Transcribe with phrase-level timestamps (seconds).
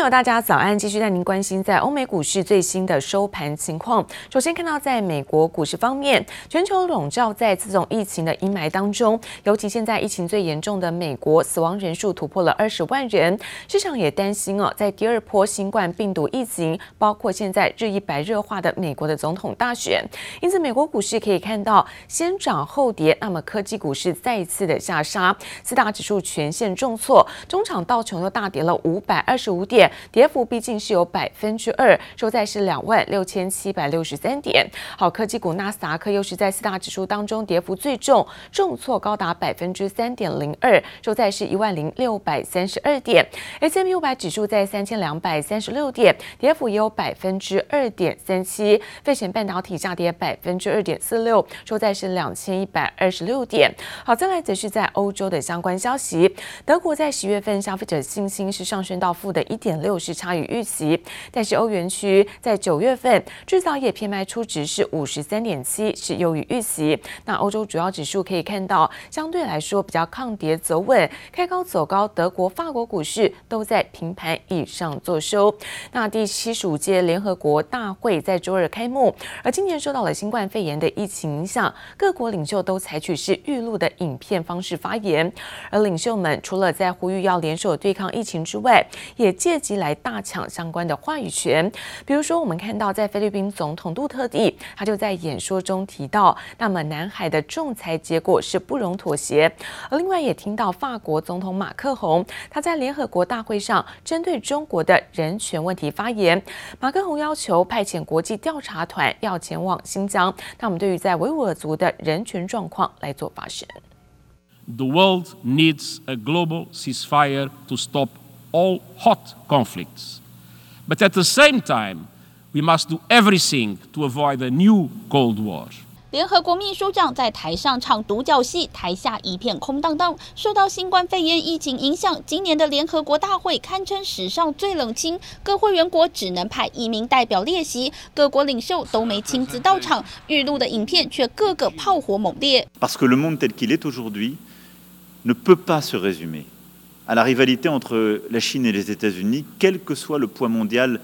[0.00, 0.78] 朋友，大家早安！
[0.78, 4.02] 继续带您关心在欧美股市最新的收盘情况。
[4.32, 20.02] 首先看到，在美国股市方面，全球笼罩在这种疫情的阴霾当中，尤其现在疫情最严重的美国，死亡人数突破了二十万人，市场也担心哦，在第二波新冠病毒疫情，包括现在日益白热化的美国的总统大选，
[20.40, 29.89] 因此美国股市可以看到先涨后跌，那么科技股市再一次的下杀，四大指数全线重挫，中场道琼又大跌了五百二十五点。
[30.12, 34.66] 跌幅毕竟是有百分之二，收在是两万六千七百六十三点。
[34.96, 43.26] 好，科技股纳斯达克又是在四大指数当中跌幅最重，重挫高达百分之三点零二，收在是一万零六百三十二点。
[43.60, 48.80] S&P 五百指数在三千两百三十六点，跌幅也有百分之二点三七。
[49.02, 53.72] 费城半导体下跌百分之二点四六，收在是两千一百二十六点。
[54.04, 59.79] 好，再来则是在欧洲的相关消息，德国在十月份消费者信心是上升到负的一点。
[59.80, 66.98] 六是差于预期，但是欧元区在九月份制造业 PMI 初值是五十三点七，是优于预期。
[67.24, 72.06] 那欧洲主要指数可以看到，相对来说比较抗跌走稳，开高走高。
[72.08, 75.54] 德国、法国股市都在平盘以上作收。
[75.92, 85.32] 那第七十五届联合国大会在周二开幕，而今年受到了新冠肺炎的疫情影响，各国领袖都采取是预录的影片方式发言。
[85.70, 88.84] 而领袖们除了在呼吁要联手对抗疫情之外，
[89.16, 91.70] 也借机来大抢相关的话语权，
[92.04, 99.50] 比如说，我们看到在菲律宾总统杜特地，他就在演说中提到，那么南海的仲裁结果是不容妥协。
[99.88, 106.40] 而另外也听到法国总统马克宏，他在联合国大会上针对中国的人权问题发言。
[106.78, 113.68] 马克宏要求派遣国际调查团要前往新疆，那我们对于在维吾尔族的人权状况来做发声。
[114.66, 118.08] The world needs a global ceasefire to stop
[118.52, 120.20] all hot conflicts.
[120.88, 122.06] But at the same time,
[122.52, 125.68] we must do everything to avoid a new Cold War.
[126.10, 130.16] 联合国秘书长在台上唱独角戏，台下一片空荡荡。
[130.34, 142.66] 受到新冠肺炎疫情影响，今年的联合国大会堪称史上最冷清，各会员国只能派一名代表列席，各国领袖都没亲自到场，预录的影片却个个炮火猛烈。
[142.80, 144.36] Parce que le monde tel qu'il est aujourd'hui
[145.22, 146.42] ne peut pas se résumer.
[147.09, 150.99] à la rivalité entre la Chine et les États-Unis, quel que soit le poids mondial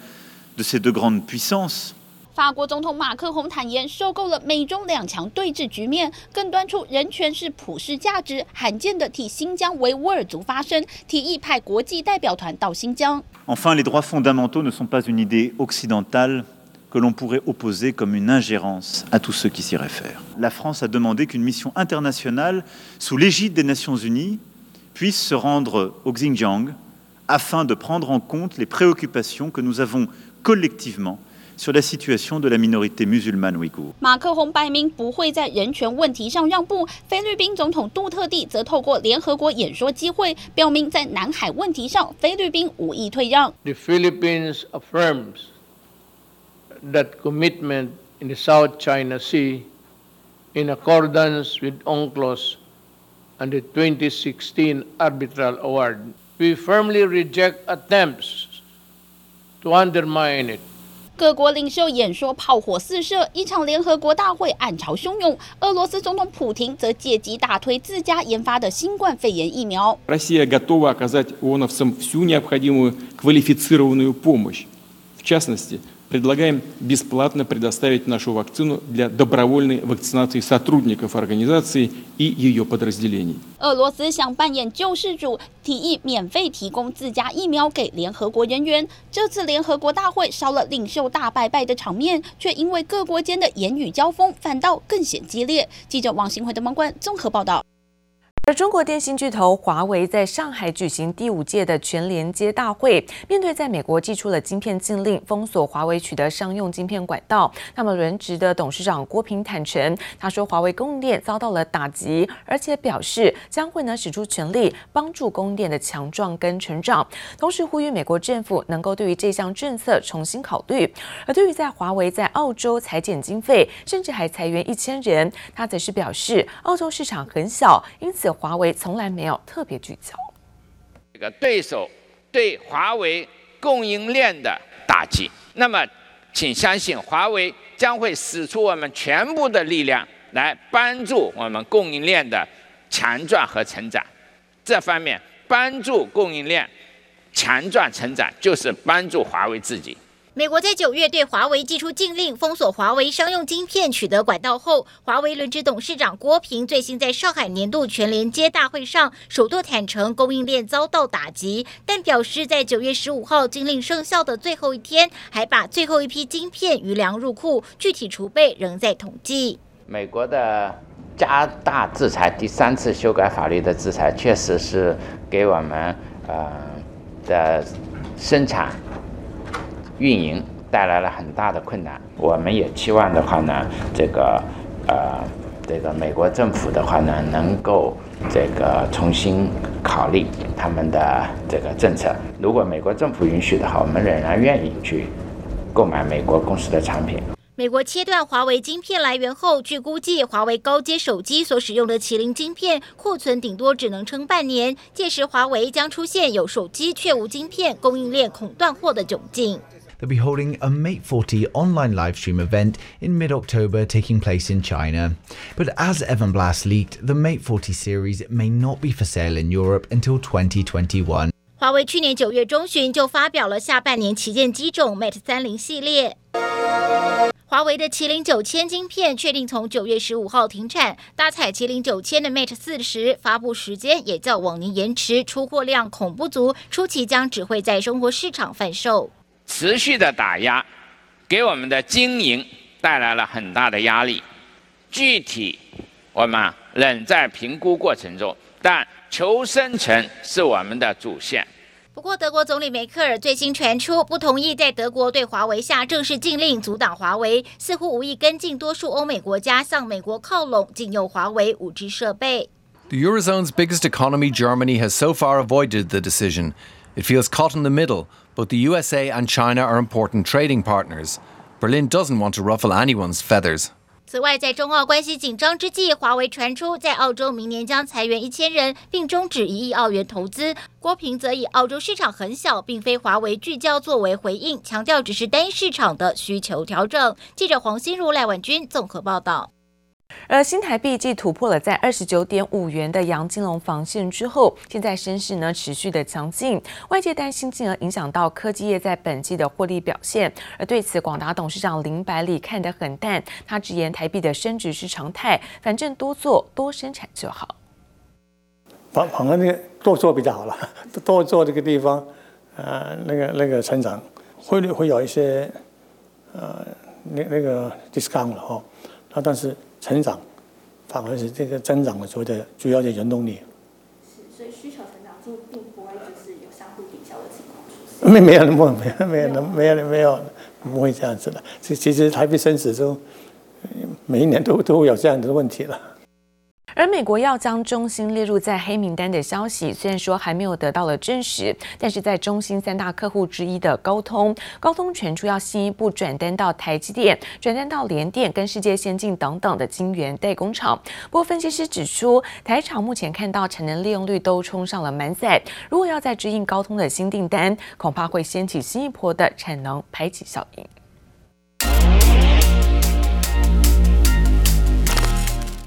[0.58, 1.94] de ces deux grandes puissances.
[2.34, 13.22] 法国总统马克宏坦言，受够了美中两强对峙局面，更端出人权是普世价值，罕见的替新疆维吾尔族发声，提议派国际代表团到新疆。
[13.48, 16.46] Enfin, les droits fondamentaux ne sont pas une idée occidentale
[16.90, 20.22] que l'on pourrait opposer comme une ingérence à tous ceux qui s'y réfèrent.
[20.40, 22.64] La France a demandé qu'une mission internationale
[22.98, 24.40] sous l'égide des Nations Unies
[24.97, 26.69] puissent se rendre au Xinjiang
[27.29, 30.09] afin de prendre en compte les préoccupations que nous avons
[30.43, 31.19] collectivement
[31.59, 33.93] sur la situation de la minorité musulmane ouïghour.
[43.65, 45.53] The Philippines affirms
[46.91, 47.91] that commitment
[48.23, 49.63] in the South China Sea
[50.57, 52.57] in accordance with UNCLOS
[53.40, 56.14] and the 2016 arbitral award.
[56.38, 58.46] We firmly reject attempts
[59.62, 60.60] to undermine it.
[61.18, 65.38] 各国领袖演说炮火四射，一场联合国大会暗潮汹涌。
[65.60, 70.00] 俄罗斯总统普廷则借机大推自家研发的新冠肺炎疫苗。
[70.08, 74.66] Россия готова оказать ООНовцам всю необходимую квалифицированную помощь,
[75.20, 75.80] в частности,
[76.16, 83.38] предлагаем бесплатно предоставить нашу вакцину для добровольной вакцинации сотрудников организации и ее подразделений.
[83.60, 88.86] 俄罗斯想扮演救世主，提议免费提供自家疫苗给联合国人员。
[89.10, 95.70] 这次联合国大会少了领袖大拜拜的场面，却因为各国间的言语交锋，反倒更显激烈。
[95.88, 97.64] 记者王新辉的蒙关综合报道。
[98.49, 107.53] 而中国电信巨头华为在上海举行第五届的全连接大会，面对在美国祭出了晶片禁令，封锁华为取得商用晶片管道。
[107.75, 117.05] 那么轮值的董事长郭平坦承，他说华为供应链遭到了打击，而且表示将会呢使出全力帮助供应链的强壮跟成长，
[117.37, 120.89] 同时呼吁美国政府能够对于这项政策重新考虑。
[121.27, 128.33] 而对于在华为在澳洲裁减经费，甚至还裁员一千人，他则是表示澳洲市场很小，因此。
[128.39, 130.15] 华为从来没有特别聚焦
[131.13, 131.91] 这个对手
[132.31, 133.27] 对华为
[133.59, 135.85] 供应链的打击，那么
[136.33, 142.47] 请相信华为将会使出我们全部的力量来帮助我们供应链的
[142.91, 144.05] 强壮和成长。
[144.63, 146.69] 这方面帮助供应链
[147.33, 149.97] 强壮成长，就是帮助华为自己。
[150.39, 169.59] 美国在九月对华为祭出禁令，封锁华为商用晶片取得管道后，华为轮值董事长郭平最新在上海年度全连接大会上首度坦承供应链遭到打击，但表示在九月十五号禁令生效的最后一天，还把最后一批晶片余粮入库，具体储备仍在统计。
[169.87, 170.79] 美国的
[171.17, 174.95] 加大制裁，第三次修改法律的制裁，确实是
[175.31, 175.97] 给我们
[176.29, 176.53] 呃
[177.27, 177.65] 的
[178.19, 178.71] 生产。
[179.99, 184.43] 运营带来了很大的困难，我们也期望的话呢，这个
[184.89, 185.25] 呃，
[185.67, 187.97] 这个美国政府的话呢，能够
[188.31, 189.49] 这个重新
[189.83, 190.27] 考虑
[190.57, 192.15] 他们的这个政策。
[192.41, 195.07] 如果美国政府允许的话，我们仍然愿意去
[195.73, 197.19] 购买美国公司的产品。
[197.59, 209.59] 美国切断华为晶片来源后，据估计，华为高阶手机所使用的麒麟晶片库存顶多只能撑半年，届时华为将出现有手机却无晶片、供应链恐断货的窘境。
[210.00, 215.16] They'll be holding a Mate 40 online livestream event in mid October, taking place in China.
[215.56, 219.52] But as Evan Blass leaked, the Mate 40 series may not be for sale in
[219.52, 221.32] Europe until 2021.
[221.56, 226.18] 华为去年九月中旬就发表了下半年旗舰机种 Mate 30系列。
[227.46, 239.12] 华为的麒麟九千晶片确定从九月十五号停产，搭载麒麟九千的 Mate 四十发布时间也较往年延迟，出货量恐不足，初期将只会在中国市场贩售。
[239.47, 240.65] 持续的打压，
[241.29, 242.45] 给我们的经营
[242.81, 244.23] 带来了很大的压力。
[244.91, 245.59] 具体
[246.13, 251.47] 我们仍在评估过程中，但求生存是我们的主线。
[251.95, 262.51] 不过，德国总理梅克尔最新传出不同意在德国对华为下正式禁令，阻挡华为，似乎无意跟进多数欧美国家向美国靠拢，禁用华为 5G 设备。
[262.91, 266.53] The Eurozone's biggest economy, Germany, has so far avoided the decision.
[266.95, 268.07] It feels caught in the middle.
[268.37, 271.17] But the USA and China are important trading partners.
[271.59, 273.69] Berlin doesn't want to ruffle anyone's feathers.
[274.07, 280.55] 此外，在中澳关系紧张之际，华为传出在澳洲明年将裁员一千人，并终止一亿澳元投资。
[280.79, 287.17] 郭平则以澳洲市场很小，并非华为聚焦作为回应，强调只是单一市场的需求调整。
[287.35, 289.56] 记者黄心如、赖婉君综合报道。
[290.29, 300.33] 而新台币继突破了在二十九点五元的阳金龙防线之后，现在升势呢持续的强劲，外界担心进而影响到科技业在本季的获利表现。
[300.59, 307.55] 而对此，广达董事长林百里看得很淡，他直言台币的升值是常态，反正多做多生产就好。
[308.93, 310.57] 反反正那个多做比较好了，
[311.05, 312.05] 多做这个地方，
[312.57, 314.03] 呃，那个那个成长
[314.37, 315.49] 汇率会有一些，
[316.33, 316.67] 呃，
[317.05, 318.63] 那那个 discount 了哈，
[319.15, 319.57] 那但是。
[319.87, 320.21] 成长
[320.89, 323.39] 反而是这个增长的说的主要的原动力。
[324.05, 328.13] 是，所以需求成长就并不会就是有相互抵消的情况出现。
[328.13, 330.19] 没 没有那么没有没有那没有没有
[330.65, 331.41] 不会这样子的。
[331.61, 332.99] 其其实台币升值都
[334.07, 335.81] 每一年都都会有这样的问题了。
[336.77, 350.79] 而美国要将中芯列入在黑名单的消息，虽然说还没有得到了证实，但是在中芯三大客户之一的高通，高通传出要进一步转单到台积电、转单到联电跟世界先进等等的晶圆代工厂。
[351.05, 355.41] 不过，分析师指出，台厂目前看到产能利用率都冲上了满载，
[355.71, 360.67] 如果要再支应高通的新订单，恐怕会掀起新一波的产能排挤效应。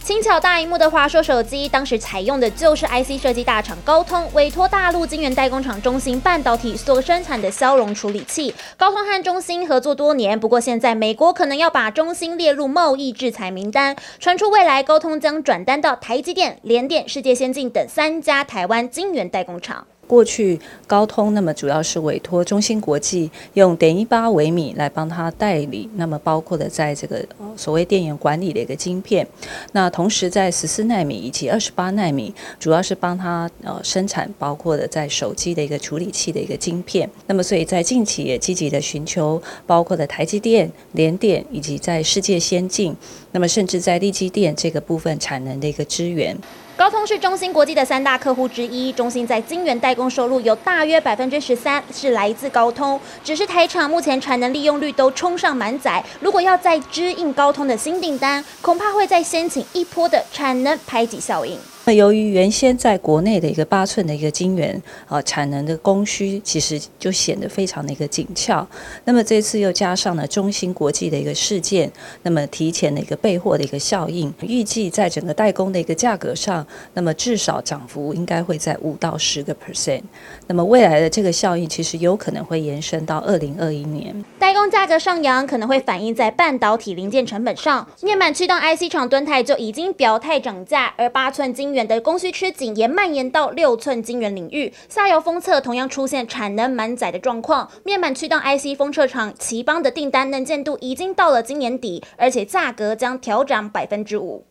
[0.10, 8.52] 轻巧大荧幕的华硕手机，当时采用的就是 IC 设计大厂高通委托大陆晶圆代工厂中芯半导体所生产的骁龙处理器。
[8.76, 19.86] 高通和中芯合作多年，不过现在美国可能要把中芯列入贸易制裁名单，传出未来高通将转单到台积电、联电、世界先进等三家台湾晶圆代工厂。
[20.10, 27.24] 过去高通那么主要是委托中芯国际用点一八微米来帮他代理，那么包括的在这个
[27.56, 29.28] 所谓电源管理的一个晶片，
[29.74, 42.96] 那同时在十四纳米以及二十八纳米，主要是帮他呃生产包括的在手机的一个处理器的一个晶片，那么所以在近期也积极的寻求包括的台积电、联电以及在世界先进，
[43.34, 46.36] 那么甚至在力积电这个部分产能的一个支援。
[46.80, 61.60] 高通是中芯国际的三大客户之一，中芯在晶圆代工收入有大约百分之十三是来自高通，只是台厂目前产能利用率都冲上满载，如果要再支应高通的新订单，恐怕会再掀起一波的产能排挤效应。
[61.94, 68.68] 由于原先在国内的一个八寸的一个晶圆啊产能的供需，其实就显得非常的一个紧俏。
[69.06, 71.92] 那么这次又加上了中芯国际的一个事件，
[72.24, 80.02] 那么提前的一个备货的一个效应，预计在整个代工的一个价格上，那么至少涨幅应该会在五到十个 percent。
[80.48, 84.24] 那么未来的这个效应其实有可能会延伸到二零二一年。
[84.38, 97.70] 代工价格上扬可能会反映在半导体零件成本上，面板驱动 IC 厂敦泰就已经表态涨价，而八寸晶圆的供需吃紧也蔓延到六寸晶圆领域，下游封测同样出现产能满载的状况。
[97.84, 104.46] 面板驱动 IC 封测厂奇邦的订单能见度已经到了今年底，而且价格将调涨百分之五。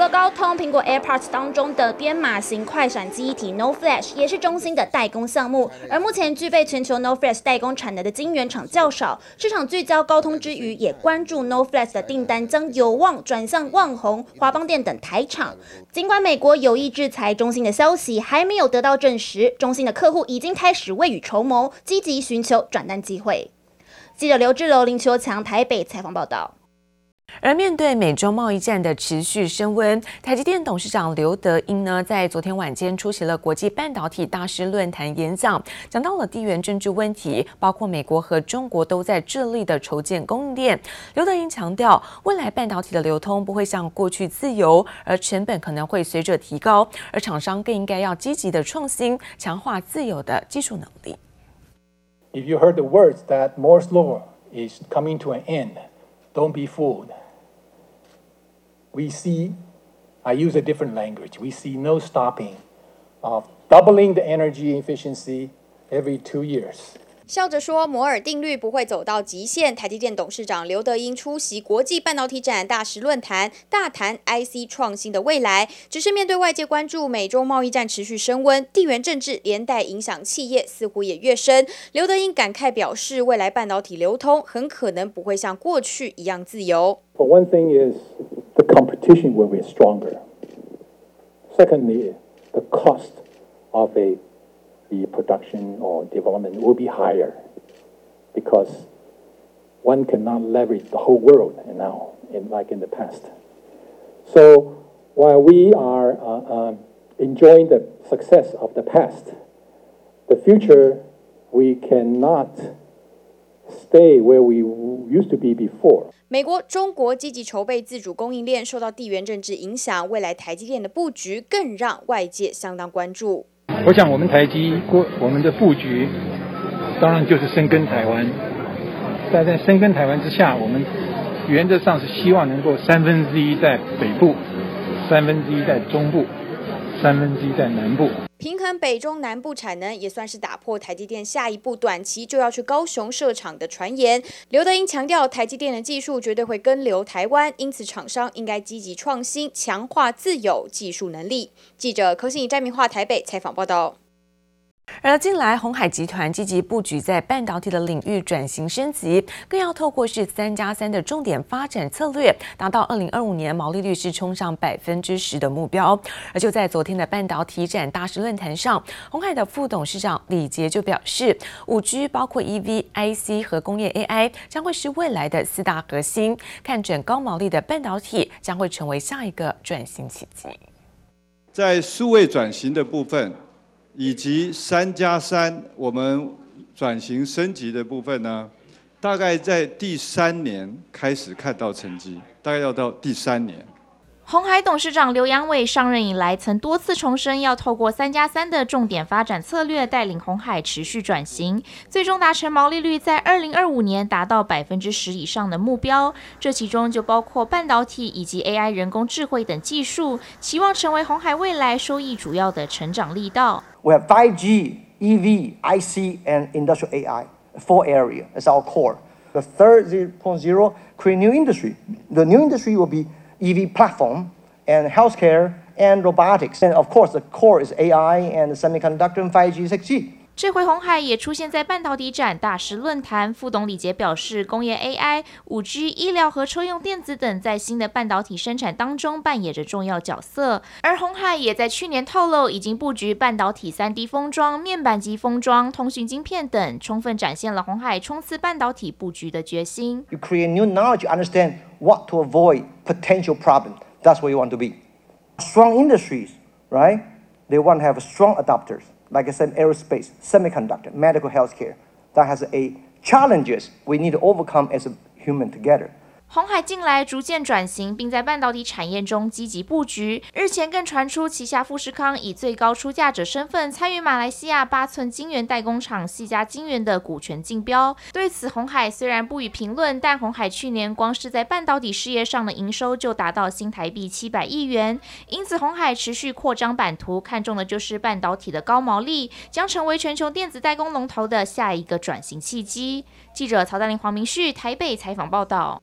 [0.00, 5.70] 了高通，苹果 AirPods 当中的编码型快闪记忆体 No Flash 也是中兴的代工项目。
[5.90, 15.54] 而目前具备全球 No Flash 代工产能的晶圆厂较少，市场聚焦高通之余，也关注 No Flash 的订单将有望转向旺宏、华邦电等台厂。
[15.92, 23.50] 尽管美国有意制裁中兴的消息还没有得到证实，中兴的客户已经开始未雨绸缪，积极寻求转单机会。
[24.16, 26.54] 记者刘志楼、林秋强台北采访报道。
[27.40, 40.80] 而面对美中贸易战的持续升温，台积电董事长刘德英呢，在昨天晚间出席了国际半导体大师论坛演讲，讲到了地缘政治问题，包括美国和中国都在致力的筹建供应链。
[41.14, 51.16] 刘德英强调，未来半导体的流通不会像过去自由，而成本可能会随着提高，而厂商更应该要积极的创新，强化自有的技术能力。
[52.32, 54.20] If you heard the words that Moore's law
[54.52, 55.72] is coming to an end,
[56.32, 57.08] don't be fooled.
[58.92, 59.54] We see,
[60.24, 61.38] I use a different language.
[61.38, 62.56] We see no stopping
[63.22, 65.50] of doubling the energy efficiency
[65.90, 66.94] every two years.
[67.30, 69.72] 笑着说摩尔定律不会走到极限。
[69.72, 75.68] 台积电董事长刘德音出席国际半导体展大师论坛，大谈 IC 创新的未来。
[75.88, 81.64] 只是面对外界关注，美中贸易战持续升温，地缘政治连带影响企业似乎也越深。
[81.92, 86.98] 刘德音感慨表示，未来半导体流通很可能不会像过去一样自由。
[87.16, 87.94] For one thing is
[88.54, 90.18] the competition will be stronger.
[91.56, 92.14] Secondly,
[92.50, 93.12] the cost
[93.70, 94.16] of a
[94.89, 97.33] the production or development will be higher
[98.33, 98.69] because
[99.81, 103.23] one cannot leverage the whole world now, in, like in the past.
[104.33, 106.75] So while we are uh, uh,
[107.19, 109.33] enjoying the success of the past,
[110.27, 111.03] the future
[111.51, 112.59] we cannot
[113.69, 116.11] stay where we used to be before.
[116.27, 123.45] 美国、中国积极筹备自主供应链，受到地缘政治影响，未来台积电的布局更让外界相当关注。
[123.86, 126.06] 我想，我们台积过我们的布局，
[127.00, 128.26] 当然就是深耕台湾。
[129.32, 130.84] 在在深耕台湾之下，我们
[131.48, 134.34] 原则上是希望能够三分之一在北部，
[135.08, 136.26] 三分之一在中部，
[137.00, 138.10] 三分之一在南部。
[138.40, 144.22] 平衡北中南部产能，也算是打破台积电下一步短期就要去高雄设厂的传言。
[144.48, 151.50] 刘德英强调，台积电的技术绝对会跟流台湾，因此厂商应该积极创新，强化自有技术能力。
[151.76, 153.99] 记者柯信怡、詹明化台北采访报道。
[155.02, 165.98] 而近来，鸿海集团积极布局在半导体的领域转型升级，更要透过是三加三的重点发展策略，达到二零二五年毛利率是冲上百分之十的目标。
[166.34, 180.48] 而就在昨天的半导体展大师论坛上，鸿海的副董事长李捷就表示，五 G 包括 EV、IC 和工业 AI 将会是未来的四大核心，看准高毛利的半导体将会成为下一个转型契机。
[181.52, 183.32] 在数位转型的部分。
[183.94, 186.28] 以及三加三，我们
[186.74, 188.48] 转型升级的部分呢，
[189.00, 193.66] 大概在第三年开始看到成绩，大概要到第三年。
[194.30, 206.14] 鸿海董事长刘扬伟上任以来，曾多次重申要透过三加三的重点发展策略，带领鸿海持续转型，最终达成毛利率在二零二五年达到百分之十以上的目标。
[206.38, 213.64] 这其中就包括半导体以及 AI 人工智慧等技术，期望成为鸿海未来收益主要的成长力道。
[213.82, 217.24] We have 5G, EV, IC, and industrial AI,
[217.58, 218.94] four area as our core.
[219.32, 221.74] The third zero point zero create new industry.
[222.14, 223.08] The new industry will be
[223.42, 224.30] EV platform
[224.66, 226.62] and healthcare and robotics.
[226.62, 230.19] And of course, the core is AI and the semiconductor and 5G, 6G.
[230.40, 240.62] 这回红海也出现在半导体展大师论坛，副董李杰表示，工业 AI、五 G、医疗和车用电子等在新的半导体生产当中扮演着重要角色。
[240.80, 250.06] 而红海也在去年透露，已经布局半导体 3D 封装、面板级封装、通讯晶片等，充分展现了红海冲刺半导体布局的决心。
[250.08, 253.74] You create new knowledge, you understand what to avoid potential problem.
[254.02, 254.76] That's where you want to be.
[255.36, 256.30] Strong industries,
[256.70, 257.02] right?
[257.50, 261.74] They want to have strong adapters, like I said, aerospace, semiconductor, medical healthcare.
[262.14, 265.92] That has a challenges we need to overcome as a human together.
[266.32, 270.22] 鸿海近来逐渐转型，并在半导体产业中积极布局。
[270.32, 277.96] 日前更传出旗下富士康以最高出价者身份参与马来西亚八寸晶圆代工厂系加晶圆的股权竞标。
[278.12, 285.00] 对此，鸿海虽然不予评论，但鸿海去年光是在半导体事业上的营收就达到新台币七百亿元。
[285.26, 293.04] 因此，鸿海持续扩张版图，看中的就是半导体的高毛利，将成为全球电子代工龙头的下一个转型契机。
[293.34, 295.82] 记者曹丹林、黄明旭台北采访报道。